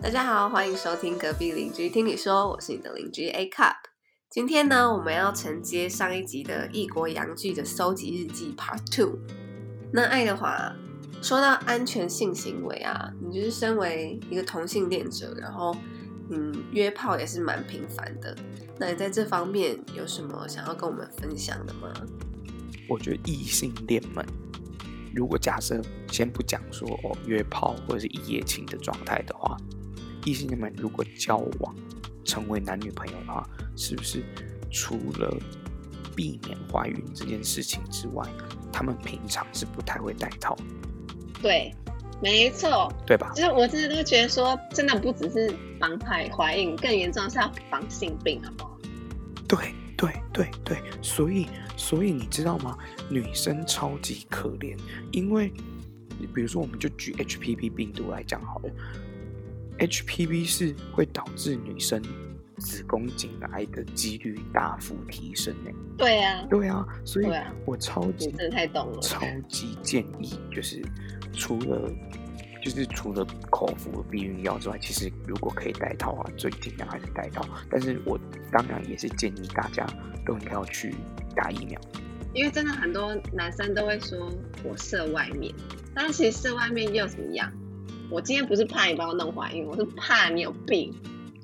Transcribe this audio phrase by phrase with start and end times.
[0.00, 3.74] 大家好，欢迎收听隔壁邻居听你说，我是你的邻居 A Cup。
[4.30, 9.18] 今天呢，我们要承接上一集的异国洋剧的搜集日记 Part Two。
[9.92, 10.72] 那爱德华
[11.20, 15.76] 说到安全性行为啊，你就是身为一个同性恋者，然后
[16.30, 18.36] 嗯，约炮也是蛮频繁的。
[18.78, 21.92] 那你在这方面有什么想要跟我们分享的吗？
[22.88, 24.24] 我觉得异性恋们，
[25.12, 29.56] 如果假设先不讲说哦约炮或者是一夜情的状态的话，
[30.24, 31.74] 异性恋们如果交往
[32.24, 34.22] 成为男女朋友的话，是不是
[34.70, 35.34] 除了
[36.14, 38.28] 避免怀孕这件事情之外，
[38.72, 40.56] 他们平常是不太会戴套，
[41.40, 41.72] 对，
[42.20, 43.32] 没错，对吧？
[43.34, 48.78] 就是我真的都觉得说，真的不只是防怀怀孕，更严重的是要防性病，好不好？
[49.46, 52.76] 对对对对，所以所以你知道吗？
[53.08, 54.76] 女生超级可怜，
[55.12, 55.52] 因为
[56.34, 58.70] 比如说我们就举 HPV 病毒来讲好了
[59.78, 62.02] ，HPV 是会导致女生
[62.58, 65.70] 子宫颈癌的几率大幅提升呢。
[65.96, 67.26] 对啊，对啊，所以
[67.64, 69.00] 我超级你真的太懂了。
[69.00, 70.82] 超级建议，就是
[71.32, 71.90] 除了
[72.62, 77.46] 就是除了口服避孕药之外，其实如果可以戴套啊，最尽量还是戴套。
[77.70, 78.18] 但是我
[78.50, 79.86] 当然也是建议大家
[80.26, 80.94] 都应该要去
[81.36, 81.80] 打疫苗。
[82.34, 84.30] 因为真的很多男生都会说
[84.62, 85.54] 我射外面，
[85.94, 87.50] 但是其实射外面又怎么样？
[88.10, 90.94] 我今天不是怕你把我弄怀孕，我是怕你有病。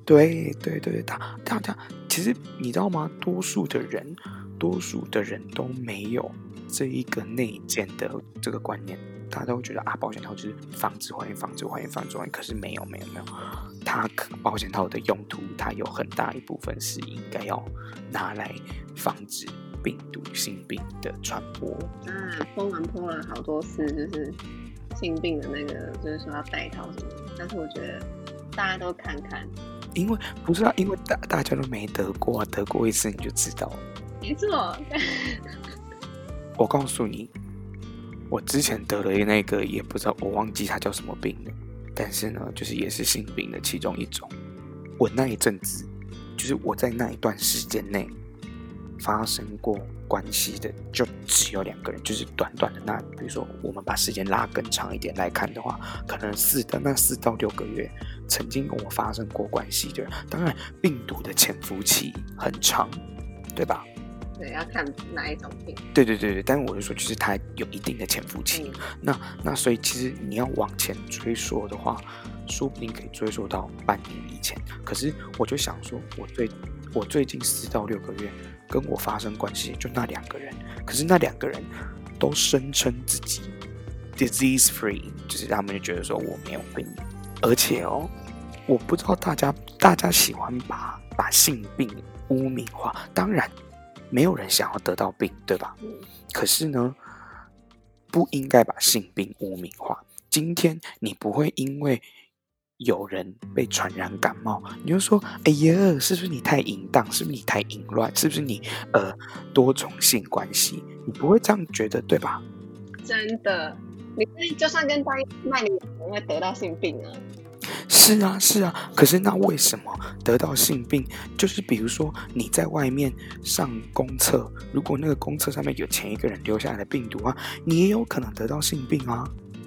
[0.05, 1.77] 对对对，大大家
[2.09, 3.11] 其实你知道吗？
[3.21, 4.15] 多数的人，
[4.59, 6.31] 多数的人都没有
[6.69, 8.99] 这一个内建的这个观念，
[9.31, 12.31] 大家都会觉得啊，保险套就是防止怀孕、防止怀孕、防止怀孕。
[12.31, 13.25] 可是没有没有没有，
[13.85, 17.63] 它可保险套的用途，它有很大一部分是应该要
[18.11, 18.55] 拿来
[18.95, 19.47] 防止
[19.83, 21.73] 病毒性病的传播。
[22.07, 24.35] 啊，泼完泼了好多次，就是
[24.95, 27.33] 性病的那个，就是说要戴套什么的。
[27.39, 28.01] 但是我觉得
[28.55, 29.49] 大家都看看，
[29.95, 33.79] 因为不是啊，因为大大家都没得过啊，得过一次你就知道了。
[34.21, 34.77] 没错，
[36.57, 37.29] 我告诉你，
[38.31, 41.53] 我之前得了那个也不知道，我忘记它叫什么病了。
[41.95, 44.29] 但是呢，就是也是性病的其中一种。
[44.99, 45.85] 我那一阵子，
[46.37, 48.09] 就是我在那一段时间内
[49.05, 49.79] 发生过
[50.09, 55.79] 关系的，就只有两个人，就是短短的那，比如说我们把时间拉更长一点来看的话，
[56.09, 57.91] 可能四的那四到六个月，
[58.27, 62.89] 曾经跟我发生过关系的人，当然病毒的潜伏期很长，
[63.55, 63.85] 对吧？
[64.39, 65.77] 对，要看哪一种 病。
[65.93, 68.65] 对对对对，但是我就说，就是它有一定的潜伏期。
[68.65, 72.01] 嗯那那所以其实你要往前追溯的话，
[72.49, 74.57] 说不定可以追溯到半年以前。
[74.83, 76.51] 可是我就想说，我最
[76.95, 78.31] 我最近四到六个月
[78.69, 80.55] 跟我发生关系就那两个人，
[80.85, 81.63] 可是那两个人
[82.19, 83.43] 都声称自己
[84.17, 86.87] disease free，就是他们就觉得说我没有病，
[87.43, 88.09] 而且哦，
[88.67, 91.91] 我不知道大家大家喜欢把把性病
[92.29, 93.51] 污名化，当然
[94.11, 95.77] 没有人想要得到病，对吧？
[96.33, 96.95] 可是呢，
[98.11, 100.03] 不应该把性病污名化。
[100.31, 102.03] 今天你不会因为
[102.79, 107.05] 有人被传染感冒，你就说：“哎呀，是不是你太淫荡？
[107.13, 108.15] 是不是你太淫乱？
[108.17, 108.61] 是不是你
[108.93, 109.13] 呃
[109.53, 112.43] 多重性关系？”你不会这样觉得，对吧？
[113.05, 113.77] 真的，
[114.17, 115.71] 你就算跟丹麦里
[116.01, 117.13] 人会得到性病啊。
[117.89, 118.91] 是啊，是啊。
[118.95, 119.85] 可是那为什么
[120.25, 121.07] 得到性病？
[121.39, 129.25] 就是比如说你在外面上公厕，如果那个公厕上面有前一个人留下来的病毒啊，你也有可能得到性病啊，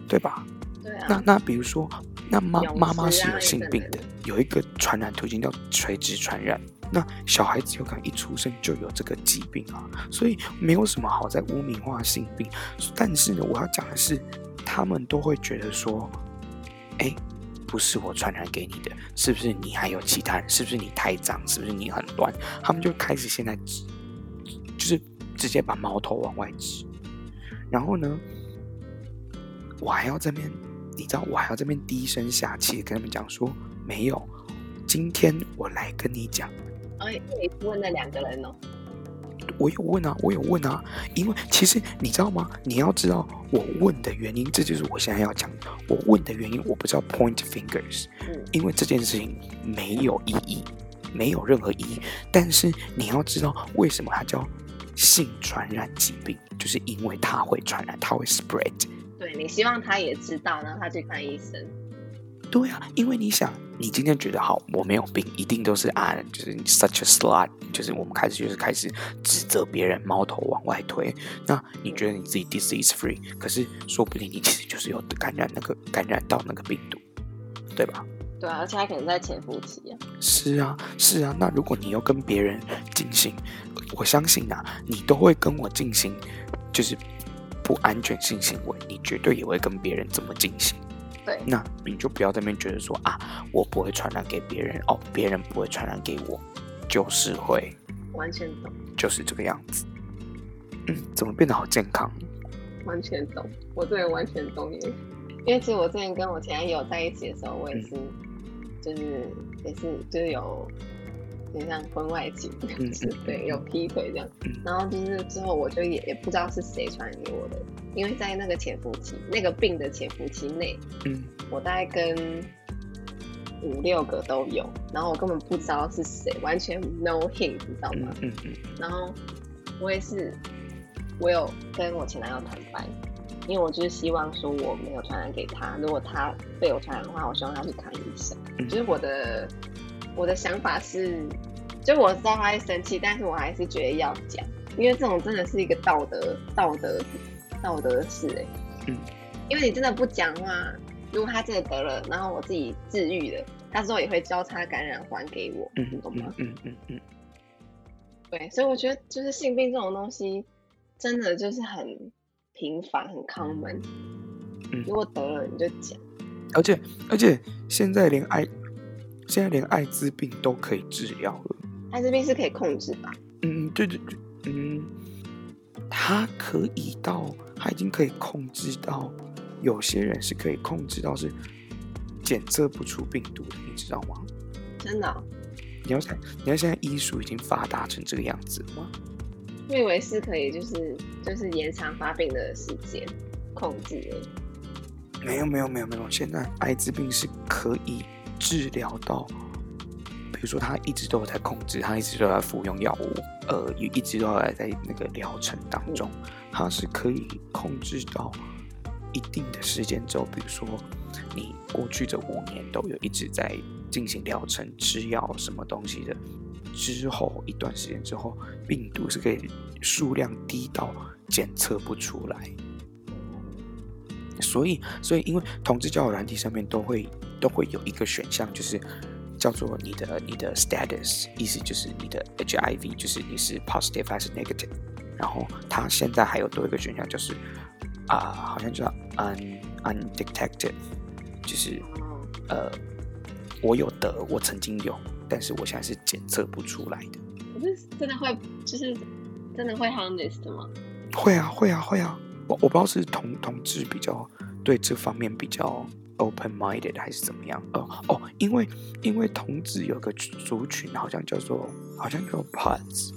[0.07, 0.45] 对吧？
[0.83, 1.05] 对啊。
[1.07, 1.89] 那那比如说，
[2.29, 6.59] 那妈妈妈是有性病的，有一个传染途径叫垂直传染。
[6.89, 12.49] 那小孩子有可能一出生就有这个疾病啊，所以没有什么好在污名化性病。
[12.95, 14.21] 但是呢，我要讲的是，
[14.65, 16.09] 他们都会觉得说，
[16.99, 17.13] 哎，
[17.67, 20.49] 不是我传染给你的，是不是你还有其他人？
[20.49, 21.45] 是不是你太脏？
[21.45, 22.33] 是不是你很乱？
[22.63, 23.83] 他们就开始现在指，
[24.77, 25.01] 就是
[25.35, 26.85] 直接把矛头往外指。
[27.69, 28.17] 然后呢，
[29.81, 30.49] 我还要这边，
[30.97, 33.49] 你知道，我还要这边低声下气地跟他们讲说，
[33.85, 34.27] 没有，
[34.87, 36.49] 今天我来跟你讲。
[36.99, 38.55] 而且你问那两个人哦，
[39.59, 40.83] 我有问啊，我有问啊，
[41.13, 42.49] 因为其实你知道吗？
[42.63, 45.67] 你要知道我问的原因，这就是我现在要讲的。
[45.87, 50.63] 我问的原因，我不知道 point fingers，嗯，因为这件事情没有意义，
[51.13, 52.01] 没有任何意义。
[52.31, 54.43] 但是你要知道为什么它叫
[54.95, 58.73] 性传染疾病，就是因为它会传染，它会 spread。
[59.19, 61.65] 对你希望他也知道，然后他去看医生。
[62.49, 68.89] 对啊，因为你想，你今天觉得好，我没有病，一定都是啊，就是你 such a slut，就是我们开始就是开始
[69.21, 71.13] 指责别人，矛头往外推。
[71.45, 76.97] 那你觉得你自己 disease free，可是说不定你其实就是有感染那个感染到那个病毒，
[77.75, 78.05] 对吧？
[78.39, 79.97] 对啊，而且他可能在潜伏期啊。
[80.21, 81.35] 是啊，是啊。
[81.37, 82.61] 那如果你要跟别人
[82.95, 83.35] 进行，
[83.97, 86.15] 我相信啊，你都会跟我进行，
[86.71, 86.95] 就是
[87.67, 90.77] 不安全性行为，你绝对也会跟别人这么进行。
[91.25, 93.19] 对，那你就不要在那边觉得说啊，
[93.51, 96.39] 我不会传染给别人哦，别人不会传染给我，
[96.87, 97.75] 就是会，
[98.13, 99.85] 完全懂，就是这个样子。
[100.87, 102.09] 嗯，怎么变得好健康？
[102.85, 104.79] 完全懂，我这个完全懂你。
[105.45, 107.89] 因为其实我之前跟我前男友在一起的时候，我也是，
[108.81, 109.29] 就是
[109.65, 110.65] 也是就是有，
[111.53, 114.27] 有点像婚外情，嗯是对，有劈腿这样。
[114.45, 117.57] 嗯然后就是之后我就也也不知道是谁传染给我的，
[117.95, 122.43] 因为在那个潜伏期，那个病的潜伏期内，嗯我大概跟
[123.63, 128.29] 五六个都有，然后我根本不知道是谁，完全 no hint，你知道吗嗯？
[128.29, 129.13] 嗯嗯然后
[129.81, 130.33] 我也是，
[131.19, 132.85] 我有跟我前男友坦白，
[133.47, 138.37] 因为我就是希望说我没有传染给他，如果他被我传染的话，我希望他去看医生。
[138.59, 139.47] 嗯就是我的
[140.17, 141.23] 我的想法是，
[141.83, 144.45] 就我知道他会生气，但是我还是觉得要讲，
[144.77, 146.99] 因为这种真的是一个道德道德
[147.61, 148.45] 道德的事哎、
[148.87, 148.97] 嗯，
[149.47, 150.73] 因为你真的不讲话，
[151.13, 156.33] 如果他真的得了，然后我自己治愈了，他之后也会交叉感染还给我，嗯你懂吗？
[156.37, 157.01] 嗯嗯嗯嗯，
[158.31, 160.43] 对，所以我觉得就是性病这种东西，
[160.97, 162.11] 真的就是很
[162.53, 163.81] 平凡、很 common。
[164.71, 164.83] 嗯。
[164.85, 165.97] 如果得了你就讲，
[166.53, 166.79] 而且
[167.09, 168.45] 而且现在连艾
[169.27, 171.55] 现在连艾滋病都可以治疗了。
[171.91, 173.13] 艾滋病是可以控制吧？
[173.43, 174.17] 嗯，对对对，
[174.53, 174.83] 嗯，
[175.89, 179.11] 它可以到，它已经可以控制到，
[179.61, 181.31] 有些人是可以控制到是
[182.23, 184.15] 检测不出病毒的，你知道吗？
[184.79, 185.23] 真的哦、
[185.83, 188.89] 你要想，你要现在医术已经发达成这个样子了吗？
[189.69, 193.05] 我以为是可以，就是就是延长发病的时间，
[193.53, 194.09] 控制。
[195.25, 198.03] 没有没有没有没有，现在艾滋病是可以
[198.39, 199.27] 治疗到，
[200.31, 203.13] 比如说他一直都有在控制，他一直都在服用药物，
[203.47, 206.09] 呃，也一直都在在那个疗程当中，
[206.51, 208.31] 他是可以控制到
[209.13, 210.67] 一定的时间之后，比如说
[211.35, 213.57] 你过去这五年都有一直在
[213.89, 216.15] 进行疗程、吃药什么东西的，
[216.73, 218.37] 之后一段时间之后，
[218.67, 219.49] 病毒是可以
[219.81, 220.93] 数量低到
[221.27, 222.49] 检测不出来。
[224.39, 228.79] 所以，所以因为同志交友软体上面都会都会有一个选项，就是
[229.37, 234.69] 叫做你的你的 status，意思就是你的 HIV，就是你是 positive 还是 negative。
[235.17, 237.33] 然后它现在还有多一个选项，就是
[238.07, 238.85] 啊、好像叫
[239.17, 240.71] un undetected，
[241.43, 242.71] 就是哦，呃，
[243.61, 244.95] 我有得，我曾经有，
[245.27, 247.19] 但是我现在是检测不出来的。
[247.53, 248.95] 可是真的会，就是
[249.55, 250.69] 真的会 harness 的吗？
[251.13, 252.17] 会啊，会啊，会啊。
[252.47, 254.25] 我我不知道是同同志比较
[254.63, 255.85] 对这方面比较
[256.17, 257.61] open minded 还是怎么样。
[257.73, 258.67] 哦哦，因为
[259.01, 263.13] 因为同子有个族群好像叫做好像叫 pods，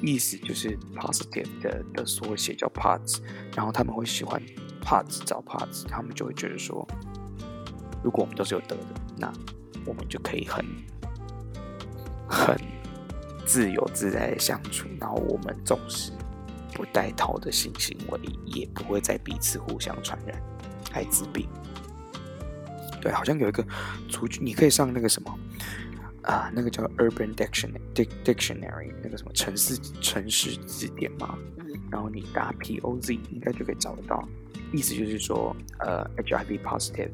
[0.00, 3.20] 意思就是 positive 的的缩写叫 pods，
[3.54, 4.40] 然后他们会喜欢
[4.82, 6.86] pods 找 pods，他们就会觉得说，
[8.02, 8.86] 如果我们都是有得的，
[9.18, 9.32] 那
[9.86, 10.64] 我们就可以很
[12.28, 12.56] 很
[13.46, 16.12] 自由自在的相处，然后我们纵使
[16.72, 20.40] 不带套的性行为，也不会再彼此互相传染
[20.92, 21.48] 艾滋病。
[23.04, 23.62] 对，好像有一个
[24.08, 25.38] 族群，你可以上那个什么
[26.22, 34.26] 啊，那个叫 Urban Dictionary Dic Dictionary 那个什么城市城市字典嘛，嗯，然后你打 P O Z 应该就可以找得到，
[34.72, 37.10] 意思就是说，呃，HIV positive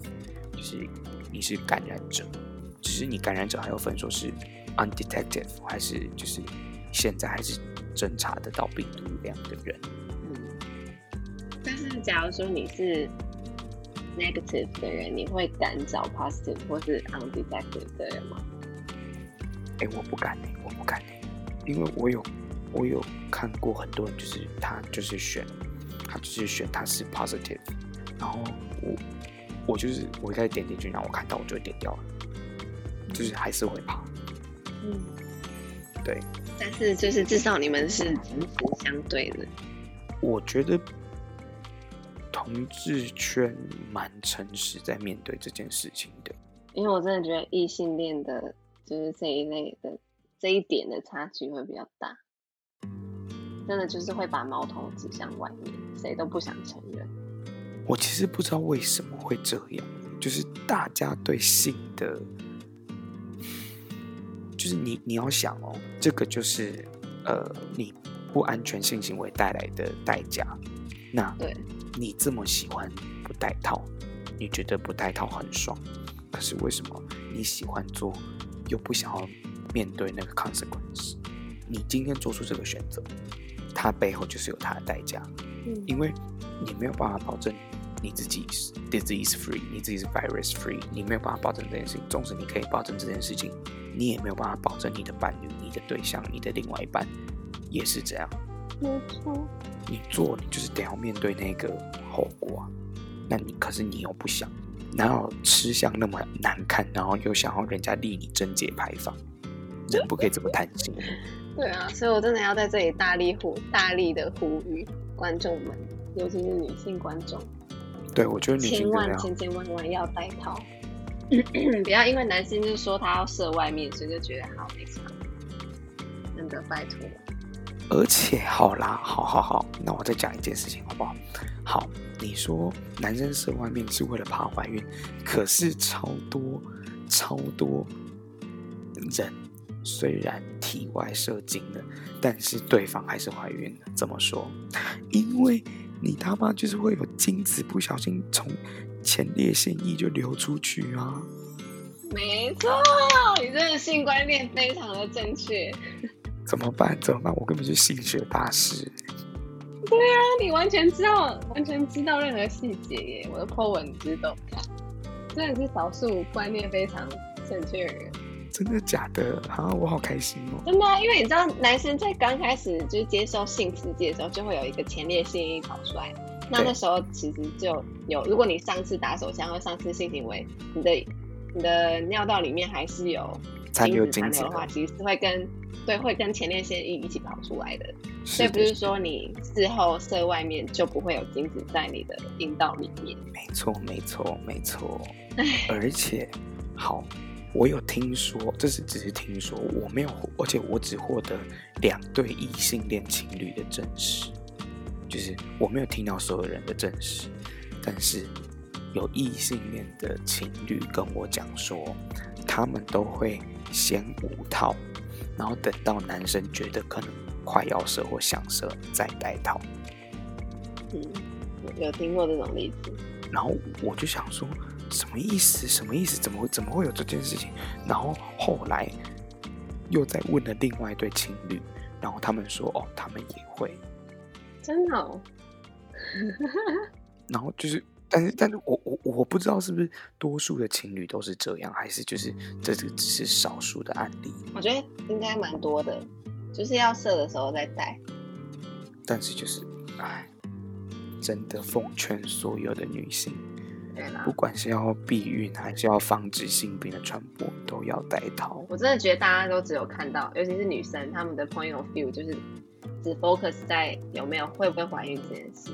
[0.53, 0.89] 就是
[1.33, 2.25] 你是感染者，
[2.81, 4.33] 只是你感染者还有分说是
[4.77, 6.41] undetected 还是就是
[6.93, 7.59] 现在还是
[7.97, 9.77] 侦查得到病毒量的人。
[10.23, 10.37] 嗯。
[11.65, 13.11] 但是假如说你是
[14.21, 18.37] negative 的人，你会敢找 positive 或是 undetected 的人吗？
[19.79, 21.21] 哎，我不敢哎、我不敢哎、
[21.67, 22.23] 因为我有
[22.73, 25.47] 我有看过很多人，就是他就是选
[26.07, 27.59] 他就是选他是 positive，
[28.19, 28.39] 然后
[28.83, 28.95] 我
[29.67, 32.05] 我就是我一开始点进去，然后我看到我就会点掉了，
[33.15, 34.05] 就是还是会怕。
[34.85, 35.01] 嗯，
[36.05, 36.19] 对，
[36.59, 38.49] 但是就是至少你们是诚实
[38.83, 39.47] 相对的。
[40.21, 40.79] 我觉得
[42.53, 43.57] 同志圈
[43.93, 46.35] 蛮诚实在面对这件事情的。
[46.75, 48.55] 因为我真的觉得异性恋的，
[48.85, 49.97] 就是这一类的
[50.39, 52.17] 这一点的差距会比较大，
[53.69, 57.09] 真的就是会把矛头指向外面，谁都不想承认。
[57.87, 59.87] 我其实不知道为什么会这样，
[60.21, 62.21] 就是大家对性的，
[64.57, 66.85] 就是你你要想哦，这个就是
[67.25, 67.95] 呃你
[68.33, 70.47] 不安全性行为带来的代价。
[71.13, 71.53] 那对，
[71.99, 72.91] 你这么喜欢
[73.25, 73.85] 不戴套，
[74.39, 75.77] 你觉得不戴套很爽，
[76.31, 77.03] 可可是为什么
[77.35, 78.15] 你喜欢做，
[78.69, 79.29] 又不想要
[79.75, 81.15] 面对那个 consequence？
[81.69, 83.03] 你今天做出这个选择，
[83.75, 85.23] 它背后就是有它的代价，
[85.67, 86.11] 嗯因为
[86.65, 87.55] 你没有办法保证
[88.03, 92.03] 你自己是 disease free，你自己是 virus free，你没有办法保证这件事情。
[92.09, 93.53] 纵使你可以保证这件事情，
[93.95, 97.07] 你也没有办法保证你的伴侣、你的对象、你的另外一半
[97.69, 98.27] 也是这样。
[98.81, 99.47] 没错，
[99.91, 101.69] 你做，你就是得要面对那个
[102.11, 102.69] 后果啊。
[103.29, 104.51] 那你可是你又不想，
[104.93, 109.15] 哪有吃相那么难看，然后又想要人家立你贞节牌坊？
[109.89, 110.95] 人不可以这么贪心。
[111.57, 115.77] 对啊，所以我真的要在这里大力呼大力的呼吁观众们，
[116.15, 117.41] 尤其是女性观众，
[118.15, 119.19] 对，我觉得女性 千万。
[119.19, 120.59] 千千万万要戴套，
[121.85, 125.01] 不要因为男性就说他要射外面，所以就觉得好没差。
[126.37, 126.99] 真的拜托，
[127.91, 131.15] 而且好啦，好好好，那我再讲一件事情好不好？
[131.65, 134.83] 好，你说男生射外面是为了怕怀孕，
[135.25, 136.63] 可是超多
[137.09, 137.85] 超多
[138.95, 139.33] 人
[139.83, 141.81] 虽然体外射精了，
[142.21, 143.93] 但是对方还是怀孕了。
[143.97, 144.49] 怎么说？
[145.11, 145.63] 因为
[146.01, 148.47] 你他妈就是会有精子不小心从
[149.03, 151.21] 前列腺液就流出去啊！
[152.13, 152.71] 没错，
[153.41, 155.73] 你这个性观念非常的正确。
[156.51, 156.99] 怎么办？
[157.01, 157.33] 怎么办？
[157.37, 158.91] 我根本就是性学大师。
[159.89, 163.29] 对啊你完全知道，完全知道任何细节耶！
[163.33, 164.61] 我的 po 文你知道看，
[165.35, 167.09] 真的是少数观念非常
[167.49, 168.13] 正确的人。
[168.53, 169.41] 真的假的？
[169.49, 170.61] 啊，我好开心哦！
[170.67, 176.13] 真的啊、因为你知道，男生在刚开始就是接受性刺激的时候，就会有一个前列腺液跑出来。
[176.51, 180.91] 那那时候其实就有，如果你上次打手枪或上次性行为，你的
[181.55, 183.33] 你的尿道里面还是有
[183.73, 185.49] 残留精精子的话，其实是会跟
[185.87, 187.95] 对会跟前列腺液一起跑出来的。
[188.25, 193.17] 所以不是说你事后射外面就不会有精子在你的阴道里面。
[193.33, 195.01] 没错，没错，没错。
[195.71, 196.29] 而且，
[196.77, 197.03] 好，
[197.55, 201.39] 我有听说，这是只是听说，我没有，而且我只获得
[201.81, 204.31] 两对异性恋情侣的证实，
[205.09, 207.29] 就是我没有听到所有人的证实，
[207.83, 208.27] 但是
[208.93, 211.97] 有异性恋的情侣跟我讲说，
[212.47, 214.75] 他们都会先五套，
[215.37, 217.11] 然后等到男生觉得可能
[217.45, 219.61] 快要射或想射再戴套。
[220.93, 221.03] 嗯，
[221.77, 222.93] 有有听过这种例子。
[223.33, 224.49] 然后我就想说，
[224.91, 225.69] 什么意思？
[225.69, 226.21] 什么意思？
[226.21, 227.51] 怎么会怎么会有这件事情？
[227.87, 228.91] 然后后来
[229.89, 231.63] 又再问了另外一对情侣，
[232.01, 233.73] 然后他们说，哦，他们也会。
[234.61, 235.21] 真的、哦，
[237.29, 239.89] 然后就是，但是，但是我我我不知道是不是
[240.19, 244.33] 多数的情侣都是这样，还是就是这个只是少数的案例。
[244.55, 246.05] 我觉得应该蛮多的，
[246.53, 247.99] 就是要射的时候再戴。
[249.07, 249.63] 但是就是，
[249.99, 250.29] 哎，
[251.21, 253.33] 真的奉劝所有的女性，
[254.25, 258.65] 不，管是要避孕还是要防止性病的传播，都要戴套。
[258.69, 262.37] 我真的觉得大家都只有看到，尤其是女生，她们的 point of view 就是
[263.03, 265.71] 只 focus 在有没有会不会怀孕这件事，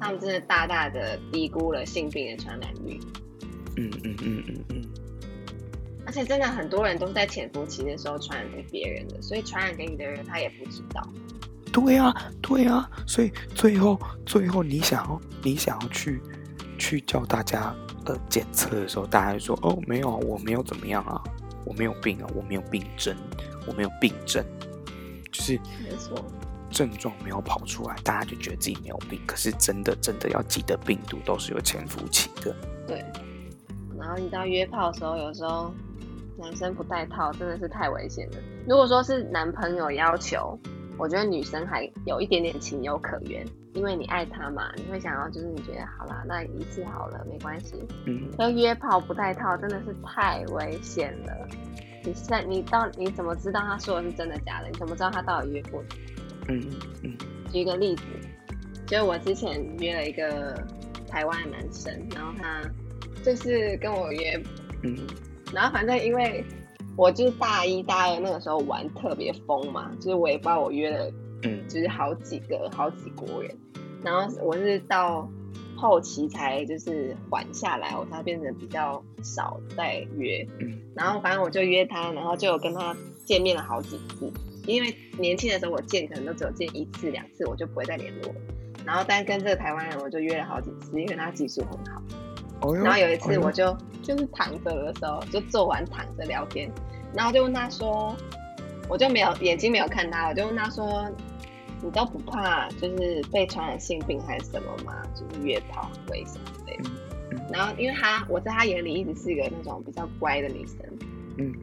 [0.00, 2.98] 她们真的大大的低估了性病的传染率。
[3.76, 4.82] 嗯嗯嗯嗯嗯。
[6.06, 11.06] 而且真的很多人都是在潜伏期的时候传染给别人的，所以传染给你的人他也不知道。
[11.72, 16.20] 对啊，对啊，所以最后最后你想要你想要去
[16.78, 17.72] 去叫大家
[18.06, 21.22] 呃检测的时候，大家就说哦没有啊，我没有怎么样啊，
[21.64, 23.14] 我没有病啊，我没有病症，
[23.68, 24.44] 我没有病症，
[25.30, 25.52] 就是
[25.84, 26.16] 没错，
[26.70, 29.20] 症状没有跑出来，大家就觉得自己没有病。
[29.26, 32.54] 可是真的真的要记得，病毒都是有潜伏期的。
[32.86, 33.04] 对。
[33.98, 35.72] 然后你知道约炮的时候，有时候
[36.38, 38.38] 男生不戴套真的是太危险了。
[38.66, 40.58] 如果说是男朋友要求，
[40.96, 47.74] 我觉得女生还有一点点情有可原，因为你爱他嘛，你会想要就是你觉得好啦，那一次好了，没关系。
[48.06, 51.48] 嗯，要约炮不戴套真的是太危险了。
[52.02, 54.68] 你现在你到你怎么知道他说的是真的假的？
[54.68, 55.98] 你怎么知道他到底约过几
[56.50, 56.62] 嗯
[57.02, 57.16] 嗯。
[57.52, 58.02] 举一个例子，
[58.86, 60.62] 就是我之前约了一个
[61.08, 62.62] 台湾的男生，然后他
[63.24, 64.42] 就是跟我约，
[64.82, 64.96] 嗯。
[65.52, 66.44] 然后反正因为
[66.96, 71.66] 我就是大一大二那个时候玩特别疯嘛，就是我也不知道我约了嗯。
[71.68, 73.56] 就是好几个好几国人，
[74.04, 75.28] 然后我是到
[75.76, 80.78] 后期才就是缓下来，我才变得比较少再约，嗯。
[80.94, 84.30] 然后反正我就约他，然后就有跟他见面了好几次，
[84.66, 88.34] 因为年轻的时候我见可能都只有见一次两次，我就不会再联络了。
[88.84, 92.02] 然后但跟这个台湾人我就约了好几次，因为他技术很好。
[92.82, 96.70] 然后有一次我就就是躺着的时候，就做完躺着聊天，
[97.14, 98.14] 然后就问他说，
[98.88, 101.10] 我就没有眼睛没有看他，我就问他说，
[101.82, 105.02] 你都不怕就是被传染性病还是什么吗？
[105.14, 106.90] 就是约炮很危险之类的。
[107.32, 110.78] 嗯然后因为他我在他眼里一直是一个那种比较乖的女生，
[111.38, 111.54] 嗯，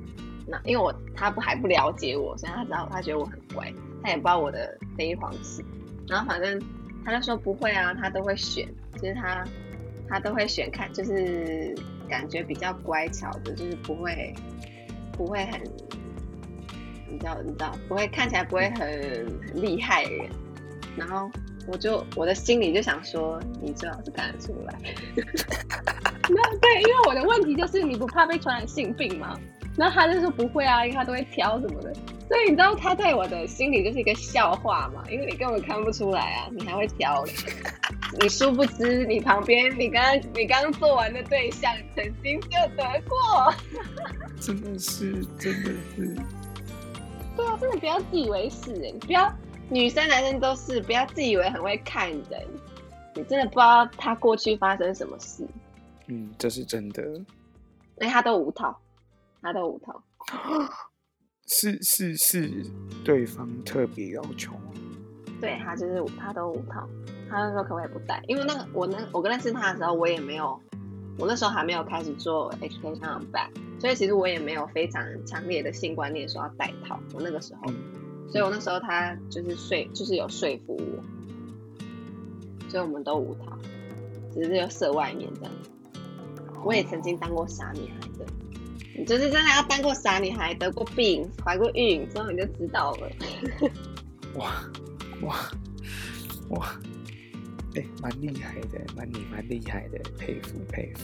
[0.50, 5.62] 那因为我他不还不了解我，所以他知道他觉得我很乖，他也不知道我的飞黄史，
[6.08, 6.58] 然后反正
[7.04, 9.46] 他就说不会啊，他都会选，就是他
[10.08, 11.76] 他都会选看，就是
[12.08, 14.34] 感觉比较乖巧的，就是不会
[15.12, 15.62] 不会很，
[17.12, 18.90] 你知道你知道不会看起来不会很
[19.48, 20.30] 很厉害的人，
[20.96, 21.30] 然后
[21.68, 24.80] 我就我的心里就想说，你最好是看得出来。
[26.30, 29.38] 那对，因为我的问题就是你不怕被传染性病吗？
[29.78, 31.94] 然后他就说不会啊，因为他都会挑什么的。
[32.28, 37.32] 所以你知道他在我的心里就是一个笑话嘛，因为你根本看不出来啊，你还会挑的。
[38.20, 43.54] 你殊不知，你旁边你刚刚你刚刚做完的对象曾经就得过。
[44.42, 46.16] 真的是，真的是，
[47.36, 49.34] 对啊，真的不要自以为是哎，不要
[49.70, 52.46] 女生男生都是，不要自以为很会看人，
[53.14, 55.46] 你真的不知道他过去发生什么事。
[56.08, 57.04] 嗯，这是真的，
[57.96, 58.78] 那，他都无套，
[59.48, 60.04] 他都无套。
[61.48, 62.66] 是是是，
[63.06, 64.74] 对方特别要求吗，
[65.40, 66.86] 对他就是他都无套，
[67.30, 68.22] 他那时候可不可以不戴？
[68.28, 70.60] 因为那个我那我跟认识他的时候，我也没有，
[71.18, 73.50] 我那时候还没有开始做 education on back，
[73.80, 77.00] 所以其实我也没有非常强烈的性观念说要戴套。
[77.14, 77.76] 我那个时候，嗯
[78.30, 81.02] 所以我那时候他就是说就是有说服我，
[82.70, 83.58] 所以我们都无套，
[84.34, 85.54] 只是就射外面这样。
[86.66, 88.26] 我也曾经当过傻女孩的，
[88.98, 93.10] 你就是真的要当过傻女孩，得过病、怀过孕之后你就知道了。
[94.36, 94.64] 哇
[95.22, 95.50] 哇
[96.50, 96.80] 哇，
[97.76, 101.02] 哎、蛮厉害的，蛮你蛮厉害的，佩服佩服。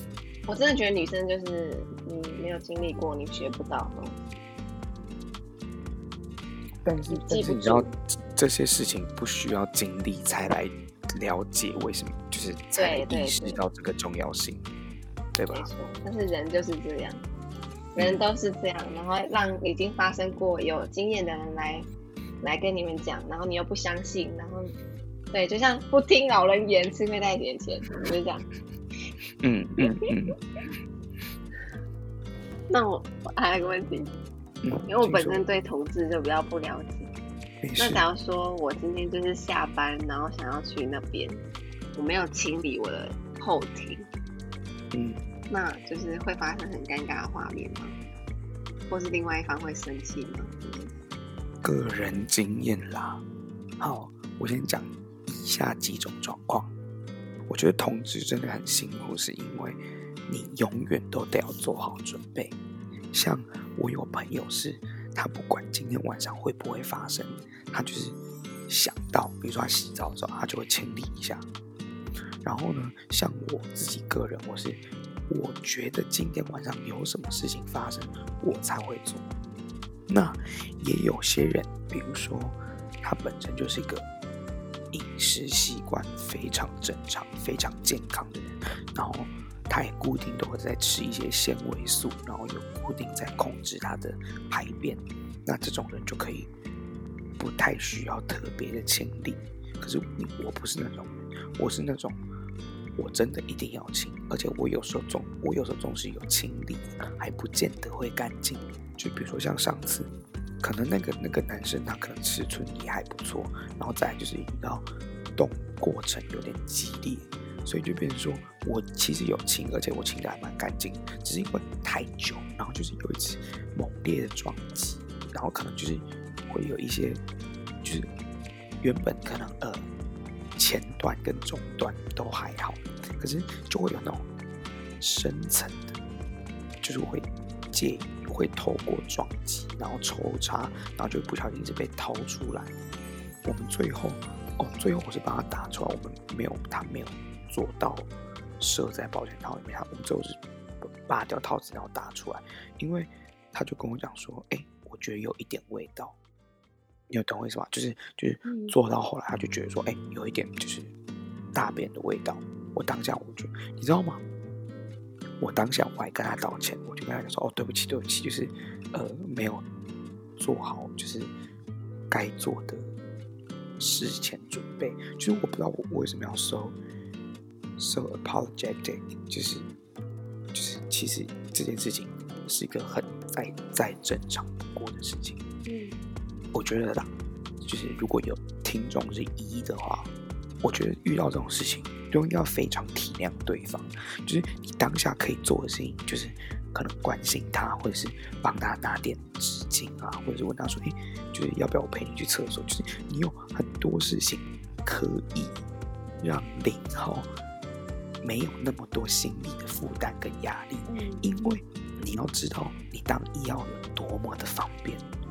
[0.48, 4.12] 我真的觉得女生就是你没有经历过，你学不到的东西。
[6.84, 10.68] 但是但是你知道这这些事情不需要经历才来
[11.22, 14.60] 了解为什么，就是才意识到这个重要性，
[15.34, 15.64] 对吧没？
[15.64, 17.14] 错，但是人就是这样，
[17.96, 21.82] 人都是这样，然后让已经发生过有经验的人来
[22.42, 24.64] 来跟你们讲，然后你又不相信，然后
[25.32, 28.42] 对，就像不听老人言，吃亏在眼前，就是这样。
[29.42, 30.28] 嗯嗯嗯
[32.70, 34.04] 那我我还有一个问题，
[34.64, 36.98] 嗯，因为我本身对同志就比较不了解。
[37.78, 41.30] 那假如说我今天就是下班，然后想要去那边，
[41.98, 43.98] 我没有清理我的后庭，
[44.94, 45.14] 嗯，
[45.54, 47.82] 那就是会发生很尴尬的画面吗？
[48.90, 50.40] 或是另外一方会生气吗？
[51.62, 53.22] 个人经验啦。
[53.78, 54.84] 好，我先讲
[55.28, 56.68] 以下几种状况。
[57.48, 59.72] 我觉得同志真的很辛苦，是因为
[60.28, 62.50] 你永远都得要做好准备。
[63.12, 63.40] 像
[63.78, 64.76] 我有朋友是，
[65.14, 67.24] 他不管今天晚上会不会发生，
[67.72, 68.10] 他就是
[68.68, 71.40] 想到，比如说他洗澡的时候，他就会清理一下。
[72.44, 74.76] 然后呢，像我自己个人，我是
[75.30, 78.02] 我觉得今天晚上有什么事情发生，
[78.42, 79.16] 我才会做。
[80.08, 80.32] 那
[80.86, 82.40] 也有些人，比如说
[83.02, 83.98] 他本身就是一个
[84.92, 88.50] 饮食习惯非常正常、非常健康的人，
[88.96, 89.14] 然后
[89.64, 94.14] 他也固定都会在吃一些纤维素，然后有固定在控制他的
[94.52, 94.98] 排便，
[95.46, 96.48] 那这种人就可以
[97.40, 99.36] 不太需要特别的清理。
[99.82, 100.00] 可是
[100.46, 102.12] 我不是那种人，我是那种
[102.98, 106.78] 我真的一定要清，而且我有时候总我有时候总是有清理，
[107.18, 108.58] 还不见得会干净。
[108.96, 110.06] 就比如说像上次，
[110.62, 113.44] 可能那个那个男生他可能尺寸也还不错，
[113.80, 114.82] 然后再就是遇到
[115.36, 117.18] 动过程有点激烈，
[117.66, 118.34] 所以就变成说
[118.68, 123.38] 我其实有清，而且我清的还蛮干净，只是因为太久，然后就是有一次
[123.76, 124.98] 猛烈的撞击，
[125.34, 125.98] 然后可能就是
[126.50, 127.12] 会有一些
[127.84, 128.02] 就是
[128.84, 129.74] 原本可能呃
[130.64, 132.74] 前段跟中段都还好，
[133.20, 134.22] 可是就会有那种
[135.02, 136.00] 深层的，
[136.82, 137.22] 就是会
[137.70, 142.64] 介意会透过撞击，然后抽插，然后就不小心一直被掏出来。
[143.44, 144.10] 我们最后
[144.58, 147.06] 哦，最后我是把它打出来，我们没有他没有
[147.50, 147.94] 做到
[148.62, 150.30] 射在保险套里面，他我们最后是
[151.10, 152.42] 拔掉套子然后打出来，
[152.78, 153.06] 因为
[153.52, 156.16] 他就跟我讲说，哎、我觉得有一点味道。
[157.14, 157.68] 你有懂我意思吗？
[157.72, 160.82] 就是就是嗯做到后来，他就觉得说，哎、有一点就是
[161.54, 162.36] 大便的味道。
[162.74, 163.46] 我当下我就，
[163.76, 164.20] 你知道吗？
[165.40, 168.50] 我当下我还跟他道歉，我就跟他讲说，哦，对不起，对不起，就是
[168.94, 169.62] 呃没有
[170.36, 171.22] 做好就是
[172.10, 172.76] 该做的
[173.78, 174.92] 事前准备。
[175.20, 176.72] 就是我不知道我我为什么要 so
[177.78, 179.00] so apologetic，
[179.30, 179.60] 就是
[180.48, 181.24] 就是其实
[181.54, 182.08] 这件事情
[182.48, 185.38] 是一个很再再正常不过的事情。
[185.68, 185.90] 嗯，
[186.54, 187.06] 我觉得啦，
[187.68, 190.04] 就是如果有听众是一的话，
[190.62, 193.82] 我觉得遇到这种事情都要非常体谅对方，
[194.26, 196.30] 就是你当下可以做的事情，就是
[196.72, 198.08] 可能关心他，或者是
[198.42, 200.94] 帮他拿点纸巾啊，或者是问他说，诶，
[201.34, 202.64] 就是要不要我陪你去厕所？
[202.66, 204.40] 就是你有很多事情
[204.86, 205.46] 可以
[206.24, 207.22] 让零号
[208.24, 211.64] 没有那么多心理的负担跟压力，嗯因为
[212.02, 215.23] 你要知道，你当医药有多么的方便，你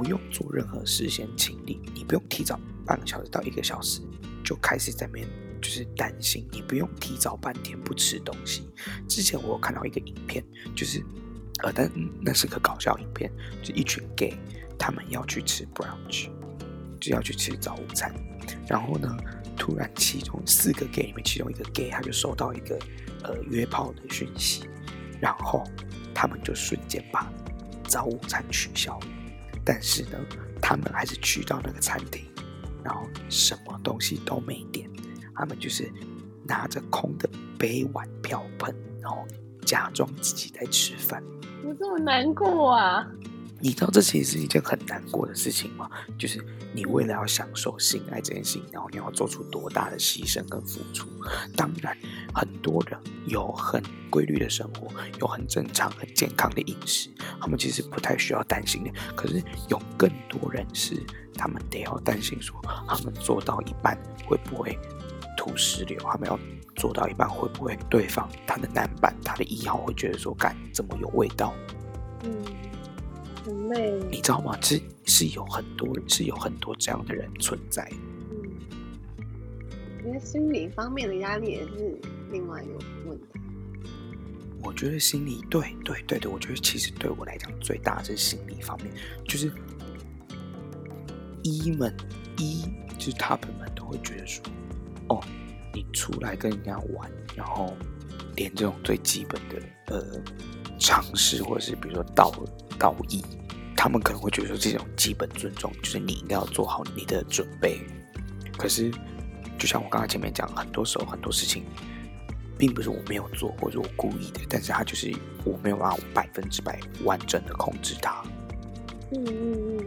[0.00, 4.00] 不用做任何事先清理，你不用提早半个小时到一个小时
[4.42, 5.28] 就开始在那边
[5.60, 8.66] 就是担心，你不用提早半天不吃东西。
[9.06, 10.42] 之前我有看到一个影片，
[10.74, 11.04] 就是
[11.62, 13.30] 呃，但那是个搞笑影片，
[13.62, 14.38] 就一群 gay
[14.78, 16.30] 他们要去吃 brunch，
[16.98, 18.10] 就要去吃早午餐，
[18.66, 19.14] 然后呢，
[19.54, 22.78] 突然其中四个 gay 里面，其中一个 gay 他就收到一个
[23.24, 24.62] 呃约炮的讯息，
[25.20, 25.62] 然后
[26.14, 27.30] 他们就瞬间把
[27.86, 28.98] 早午餐取消，
[29.72, 30.18] 但是呢，
[30.60, 32.24] 他们还是去到那个餐厅，
[32.82, 34.90] 然后什么东西都没点，
[35.32, 35.88] 他们就是
[36.42, 39.24] 拿着空的杯碗瓢盆，然后
[39.64, 41.22] 假装自己在吃饭。
[41.62, 43.06] 怎么这么难过啊！
[43.60, 45.88] 你知道这其实是一件很难过的事情吗？
[46.18, 46.42] 就是
[46.72, 51.06] 你为了要享受性爱这件事情，然后你要做出多大的牺牲跟付出。
[51.56, 51.96] 当然，
[52.34, 54.88] 很多人有很规律的生活，
[55.20, 58.90] 有很正常、很健康的饮食，他们其实不太需要担心的。
[59.14, 60.96] 可是有更多人是
[61.34, 63.96] 他们得要担心说，他们做到一半
[64.26, 64.78] 会不会
[65.36, 65.98] 吐石榴？
[66.00, 66.38] 他们要
[66.76, 71.52] 做到一半会不会对方他的男伴、他的一号会觉得说，干怎么有味道？
[72.24, 72.30] 嗯，
[73.44, 73.92] 很累。
[74.10, 74.58] 你知道吗？
[74.60, 77.90] 是是有很多是有很多这样的人存在。
[78.30, 78.50] 嗯，
[80.04, 81.98] 因为心理方面的压力也是
[82.30, 82.74] 另外一个
[83.06, 83.24] 问题。
[84.62, 88.92] 我觉得心理对对对对，我觉得其实对我来讲最大的是心理方面，
[89.26, 89.50] 就是
[91.42, 91.96] 一们
[92.36, 92.64] 一
[92.98, 94.44] 就是他们们都会觉得说，
[95.08, 95.18] 哦，
[95.72, 97.74] 你出来跟人家玩，然后
[98.36, 100.22] 连这种最基本的呃
[100.78, 102.30] 常识或者是比如说道
[102.80, 103.22] 道义，
[103.76, 107.80] 他们可能会觉得说这种基本尊重就是你应该要做好你的准备。
[108.58, 108.90] 可是
[109.56, 111.62] 就像我刚才前面讲，很多时候很多事情。
[112.58, 115.10] 并不是我没有做，或者我故意的，但是他就是
[115.46, 118.22] 我没有办法百分之百完整的控制它。
[119.12, 119.84] 嗯嗯嗯，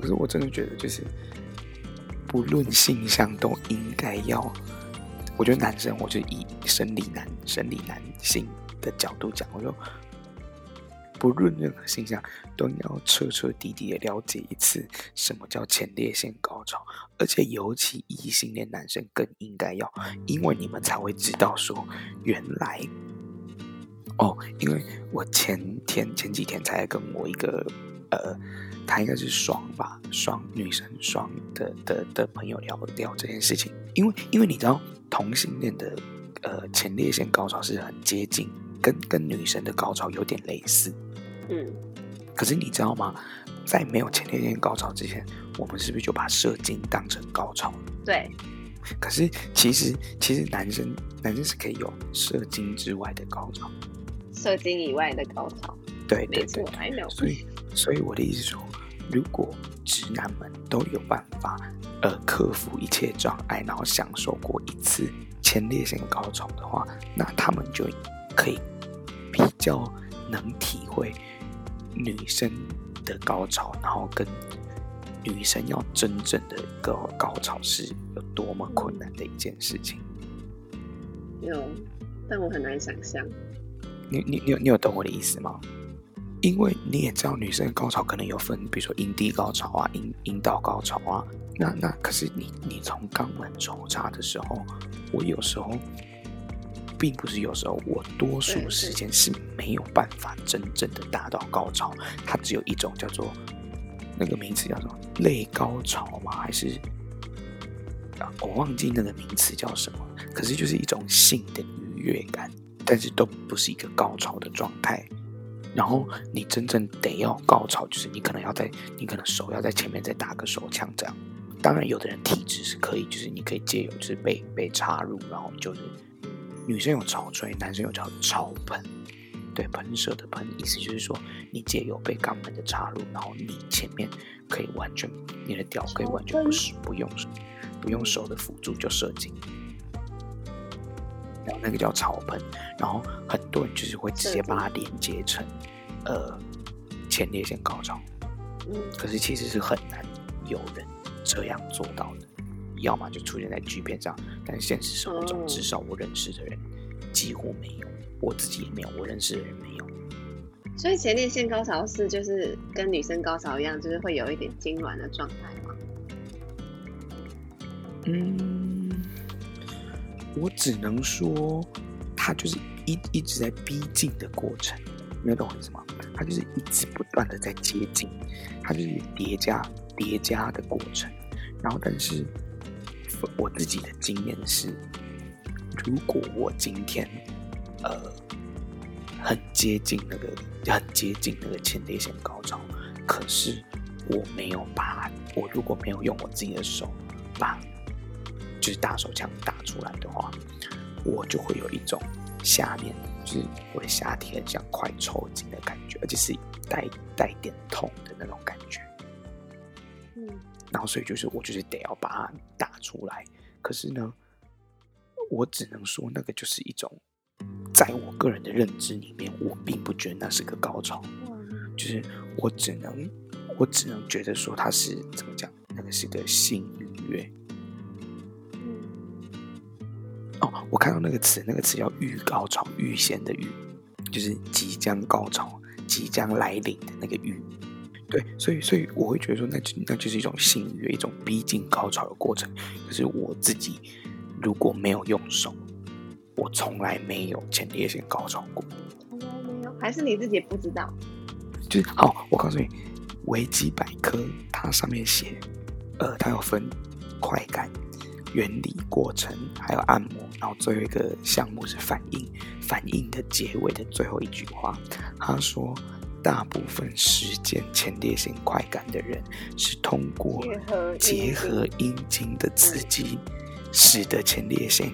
[0.00, 1.02] 可是我真的觉得，就是
[2.28, 4.40] 不论性向都应该要，
[5.36, 8.46] 我觉得男生，我就以生理男、生理男性
[8.80, 9.74] 的角度讲，我说
[11.18, 12.22] 不论任何现象，
[12.56, 16.84] 都要彻彻底底的了解一次什么叫前列腺高潮，
[17.18, 19.92] 而且尤其异性恋男生更应该要，
[20.26, 21.86] 因为你们才会知道说，
[22.22, 22.80] 原来
[24.18, 27.66] 哦，因为我前天前几天才跟我一个
[28.10, 28.38] 呃，
[28.86, 35.96] 他应该是双吧，双女生双的的的朋友聊聊这件事情，因为因为你知道同性恋的
[36.42, 38.48] 呃前列腺高潮是很接近，
[38.80, 40.94] 跟跟女生的高潮有点类似。
[41.48, 41.66] 嗯，
[42.34, 43.14] 可是你知道吗？
[43.64, 45.26] 在没有前列腺高潮之前，
[45.58, 47.78] 我们是不是就把射精当成高潮了？
[48.04, 48.30] 对，
[49.00, 53.68] 可是其实其实男生男生是可以有射精之外的高潮，
[54.32, 56.64] 射精以外的高潮，对对没错。
[57.10, 58.62] 所以所以我的意思是说，
[59.10, 59.52] 如果
[59.84, 61.56] 直男们都有办法
[62.02, 67.84] 呃克服一切障碍，然后享受过一次前列腺高潮的话，那他们就
[68.36, 68.60] 可以
[69.32, 69.92] 比较
[70.30, 71.12] 能体会
[71.94, 72.50] 女生
[73.04, 74.26] 的高潮，然后跟
[75.24, 79.98] 女生要真正的一个高潮是有多么困难的一件事情。
[81.42, 81.68] 有，
[82.28, 83.24] 但我很难想象。
[84.08, 85.60] 你你你有你有懂我的意思吗？
[86.42, 91.24] 因为你也知道，女生高潮可能有分，比如说阴蒂高潮啊、阴阴道高潮啊。
[91.58, 94.64] 那那可是你你从肛门抽插的时候，
[95.10, 95.70] 我有时候
[96.98, 103.32] 并不是有时候，我多数时间是没有办法真正的达到高潮，它只有一种叫做
[104.18, 106.32] 那个名词叫做类高潮吗？
[106.32, 106.78] 还是
[108.18, 109.98] 啊，我忘记那个名词叫什么。
[110.34, 111.62] 可是就是一种性的
[111.94, 112.50] 愉悦感，
[112.84, 115.06] 但是都不是一个高潮的状态。
[115.74, 121.14] 然后你真正得要高潮，就是你可能要在，你可能手要在前面再打个手枪这样。
[121.60, 125.80] 当然，有的人体质是可以，就是你可以借由就是被被插入，然后就是
[126.66, 128.82] 女生有潮吹，男生有叫潮喷，
[129.54, 131.18] 对，喷射的喷，意思就是说
[131.52, 134.08] 你借由被肛门的插入，然后你前面
[134.48, 135.08] 可以完全
[135.46, 137.08] 你的屌可以完全不是不用
[137.80, 139.32] 不用手的辅助就射精。
[141.44, 142.40] 然后那个叫潮喷，
[142.78, 145.46] 然后很多人就是会直接把它连接成
[146.04, 146.36] 呃
[147.08, 148.00] 前列腺高潮，
[148.68, 150.04] 嗯，可是其实是很难
[150.48, 150.84] 有人
[151.22, 152.26] 这样做到的。
[152.82, 156.58] 要么就出现在剧片上，但现实生活中，哦至少我认识的人
[157.12, 157.86] 几乎没有，
[158.20, 159.86] 我自己也没有，我认识的人没有。
[160.76, 165.34] 所以前列腺高潮是就是跟女生高潮一样，就是会有一点痉挛的状态
[165.64, 165.74] 吗？
[168.04, 168.90] 嗯，
[170.36, 171.66] 我只能说，
[172.14, 174.78] 它就是一一直在逼近的过程，
[175.24, 175.82] 你懂我意思吗？
[176.14, 178.08] 它就是一直不断的在接近，
[178.62, 179.62] 它就是叠加
[179.96, 181.10] 叠加的过程。
[181.62, 182.24] 然后，但是
[183.36, 184.68] 我自己的经验是，
[185.84, 187.08] 如果我今天
[187.82, 188.12] 呃
[189.22, 190.28] 很接近那个
[190.66, 192.60] 很接近那个前列腺高潮，
[193.06, 193.62] 可是
[194.08, 196.92] 我没有把我如果没有用我自己的手
[197.38, 197.58] 把
[198.60, 200.30] 就是大手枪打出来的话，
[201.04, 202.00] 我就会有一种
[202.42, 206.32] 下面就是我的下体很像快抽筋的感觉，而且是
[206.68, 206.84] 带
[207.16, 208.80] 带点痛的那种感觉。
[210.76, 213.24] 嗯，然后所以就是我就是得要把它打出来。
[213.62, 214.12] 可是呢，
[215.30, 217.00] 我只能说那个就是一种，
[217.72, 221.02] 在我个人的认知里面，我并不觉得那是个高潮，
[221.78, 222.02] 就是
[222.36, 223.10] 我只能
[223.58, 227.32] 我只能觉得说它是怎么讲，那个是个性愉悦。
[230.40, 233.46] 哦，我看到那个词，那个词叫预高潮，预先的预，
[234.12, 237.42] 就是即将高潮、即将来临的那个预。
[238.08, 242.48] 对，所以所以我会觉得说那，就那就是一种性欲，一种逼近高潮的过程。
[242.86, 243.80] 可是我自己
[244.40, 245.52] 如果没有用手，
[246.36, 248.64] 我从来没有前列腺高潮过。
[249.10, 250.88] 从来没有，还是你自己不知道？
[251.68, 252.68] 就是好，我告诉你，
[253.24, 254.16] 维基百科
[254.52, 255.36] 它上面写，
[255.98, 256.62] 呃，它有分
[257.18, 257.68] 快感、
[258.32, 262.24] 原理、过程，还有按摩，然后最后一个项目是反应。
[262.60, 264.78] 反应的结尾的最后一句话，
[265.18, 265.74] 他说。
[266.26, 269.22] 大部分时间前列腺快感的人
[269.56, 270.44] 是通过
[270.98, 273.16] 结合阴茎的刺激，
[273.72, 274.92] 使得前列腺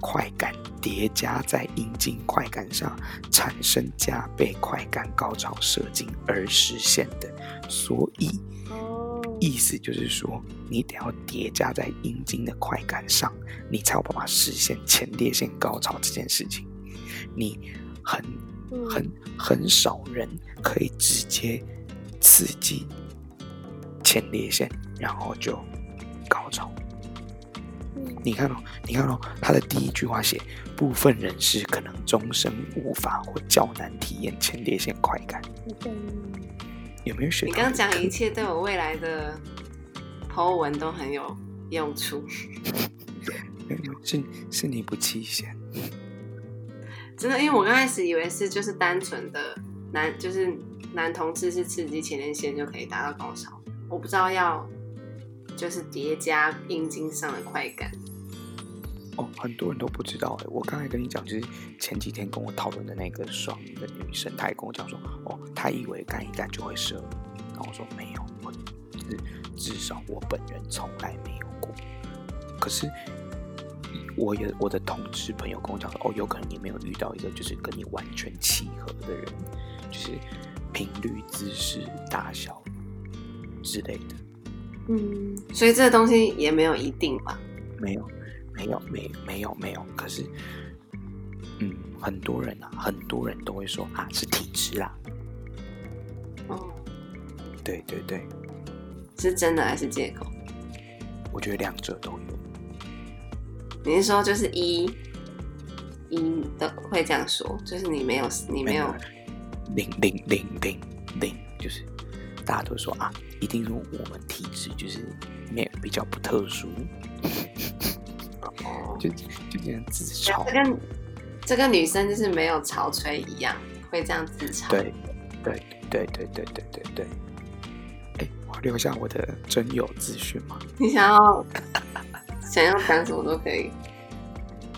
[0.00, 2.98] 快感叠加在阴茎快感上，
[3.30, 7.30] 产生加倍快感高潮射精而实现的。
[7.68, 8.40] 所以，
[9.38, 13.30] 意思就是说，你得要叠加在阴茎的快感上，
[13.70, 16.66] 你才有办法实现前列腺高潮这件事情。
[17.36, 17.60] 你
[18.02, 18.24] 很。
[18.88, 20.28] 很很少人
[20.62, 21.62] 可以直接
[22.20, 22.86] 刺激
[24.04, 25.58] 前列腺，然后就
[26.28, 26.70] 高潮。
[28.22, 28.56] 你看哦，
[28.86, 30.40] 你看哦，他的第一句话写：
[30.76, 35.40] 部分人士可能终生无法或较难体验前列腺快感。
[37.04, 37.46] 有没有学？
[37.46, 39.38] 你刚讲一切对我未来的
[40.28, 41.36] Po 文都很有
[41.70, 42.24] 用处。
[44.02, 45.56] 是是你不弃嫌。
[47.20, 49.54] 真的，因为我刚开始以为是就是单纯的
[49.92, 50.56] 男，就是
[50.94, 54.66] 男同志是刺激前列腺就可以达到高潮，我不知道要
[55.54, 57.92] 就是叠加阴茎上的快感。
[59.18, 61.44] 哦，很多人都不知道哎，我刚才跟你讲，就是
[61.78, 67.04] 前几天跟我讨论的那个双的女生，她也跟我讲说，哦，她以为干一干就会射，
[67.52, 68.50] 然后我说没有，我
[68.96, 69.18] 至
[69.58, 71.70] 至少我本人从来没有过，
[72.58, 72.90] 可是。
[74.16, 79.24] 我有我的同事朋友跟我讲说，哦，有可能你没有遇到一个就是跟你完全契合的人，
[79.90, 80.10] 就是
[80.72, 82.62] 频率、姿势、大小
[83.62, 84.16] 之类的。
[84.88, 87.38] 嗯，所以这个东西也没有一定吧？
[87.78, 88.08] 没有，
[88.54, 89.86] 没有，没，没有，没有。
[89.96, 90.24] 可是，
[91.60, 94.92] 嗯，很多人啊，很多人都会说啊，是体质啦。
[96.48, 96.68] 哦，
[97.62, 98.26] 对对对，
[99.18, 100.26] 是真的还是借口？
[101.32, 102.39] 我觉得两者都有。
[103.84, 104.84] 你是说就是一
[106.10, 108.94] 一的会这样说，就是你没有你没有
[109.74, 110.80] 零零零零
[111.20, 111.84] 零，就是
[112.44, 114.98] 大家都说啊，一定是我们体质就是
[115.50, 116.68] 没有比较不特殊，
[119.00, 119.24] 就就
[119.64, 120.44] 这样自嘲。
[120.44, 120.80] 这跟
[121.46, 123.56] 这跟女生就是没有潮吹一样，
[123.90, 124.68] 会这样自嘲。
[124.68, 124.92] 对
[125.42, 127.06] 对对对对对对对。
[128.18, 130.58] 哎，我留下我的真友资讯吗？
[130.76, 131.46] 你想要？
[132.50, 133.70] 想要讲什么都可以。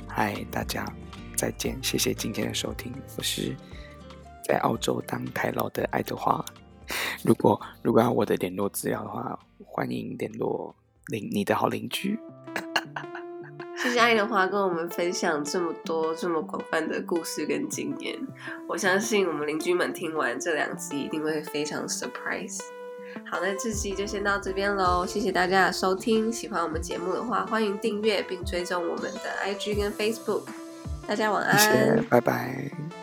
[0.06, 0.84] 嗨，大家
[1.34, 2.92] 再见，谢谢今天的收听。
[3.16, 3.56] 我是
[4.44, 6.44] 在澳洲当台老的爱德华。
[7.24, 12.20] 如果如果要我的联络资料的话，欢迎联络邻你的好邻居。
[13.74, 18.20] 谢谢爱德华跟我们分享这么多这么广泛的故事跟经验。
[18.68, 22.60] 我相信我们邻居们听完这两集一定会非常 surprise。
[23.24, 26.32] 好，那这期就先到这边喽，谢谢大家的收听。
[26.32, 30.42] 喜欢我们节目的话，欢迎订阅并追踪我们的 IG 跟 Facebook。
[31.06, 33.01] 大家晚安，拜拜。